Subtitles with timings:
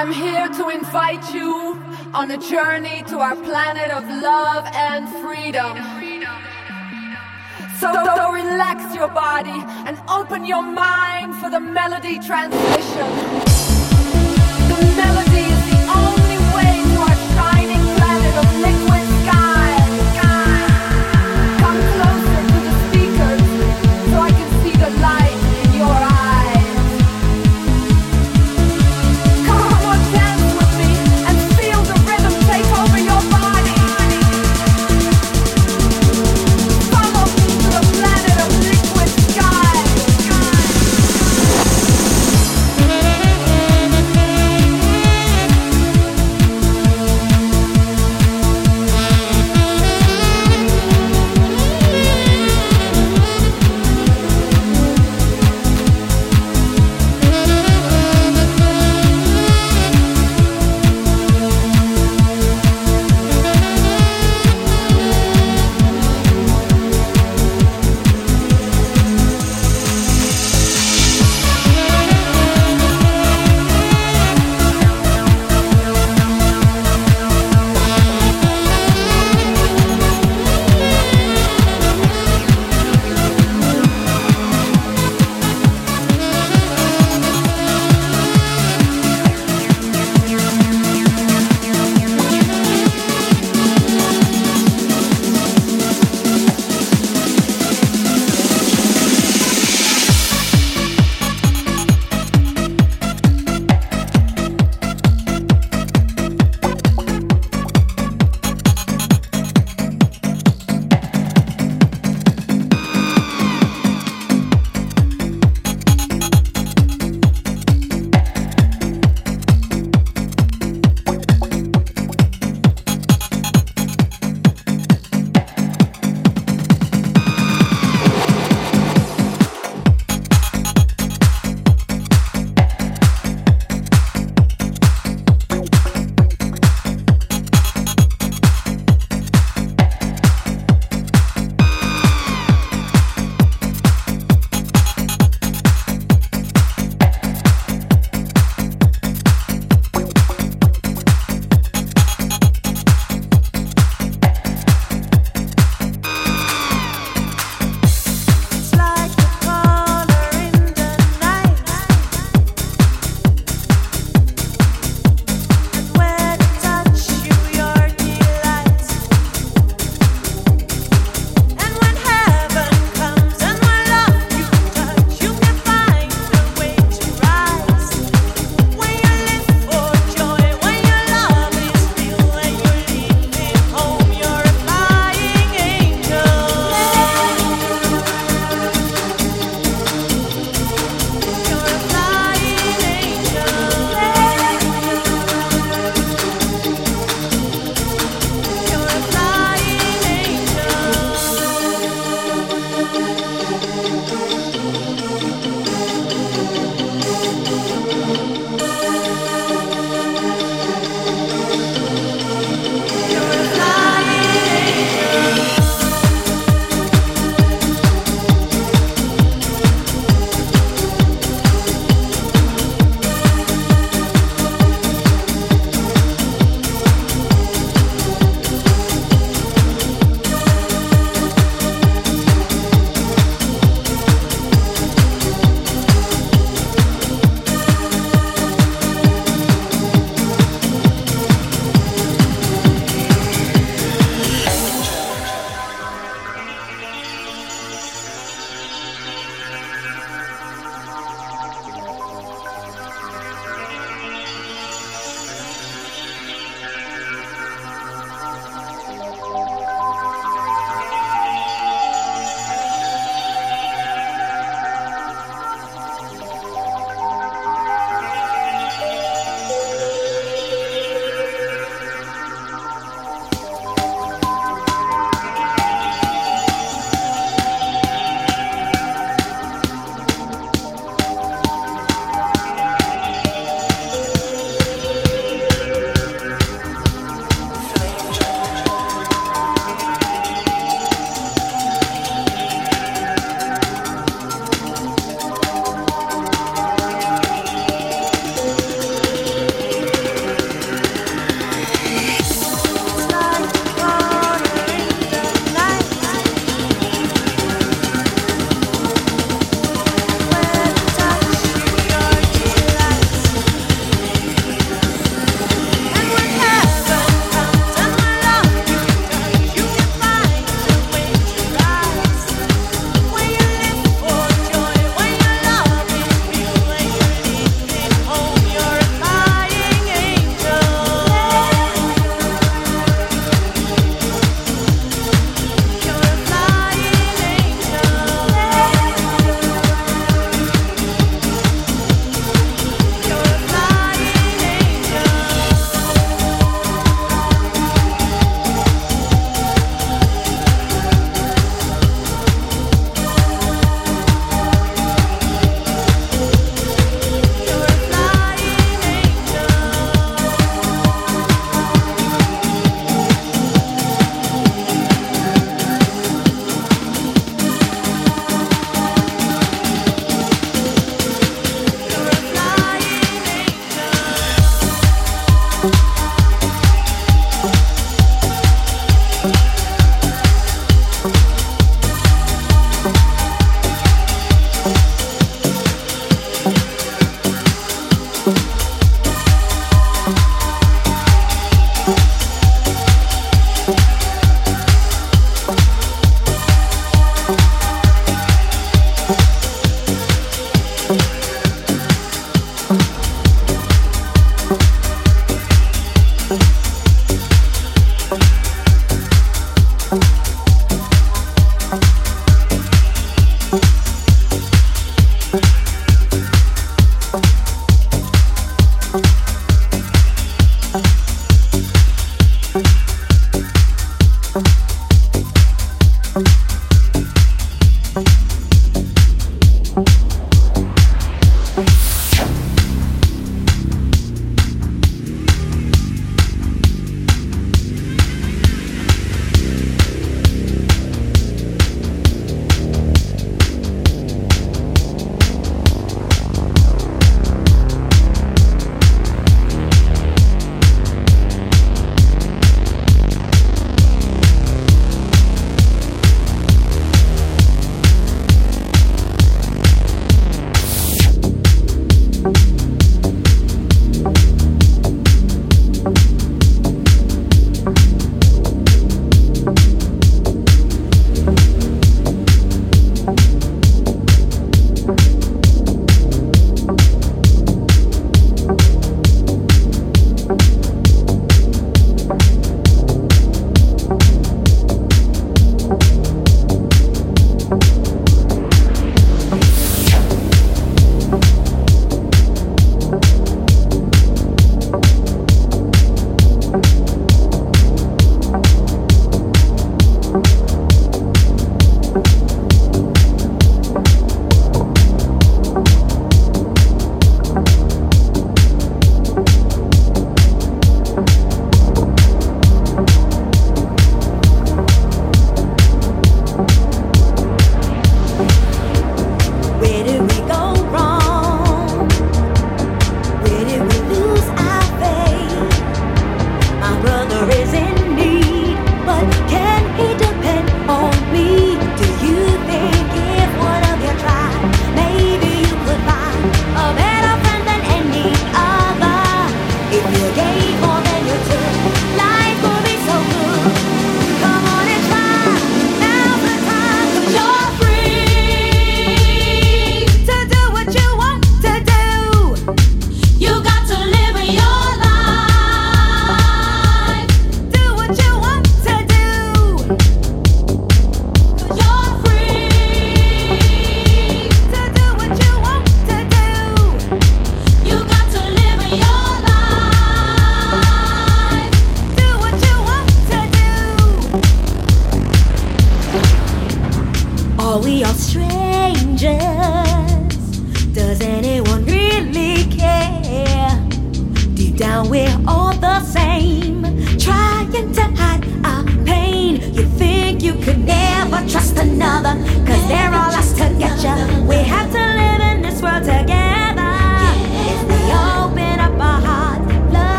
[0.00, 1.78] I'm here to invite you
[2.14, 5.76] on a journey to our planet of love and freedom.
[7.78, 13.10] So, so relax your body and open your mind for the melody transmission.
[14.72, 15.59] The melody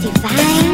[0.00, 0.67] divine.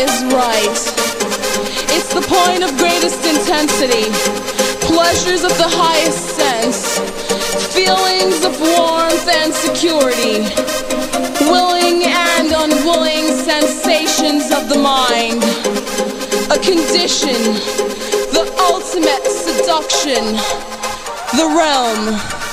[0.00, 0.80] Is right.
[1.92, 4.08] It's the point of greatest intensity,
[4.80, 6.98] pleasures of the highest sense,
[7.74, 10.40] feelings of warmth and security,
[11.52, 15.44] willing and unwilling sensations of the mind,
[16.48, 17.36] a condition,
[18.32, 20.24] the ultimate seduction,
[21.36, 22.49] the realm.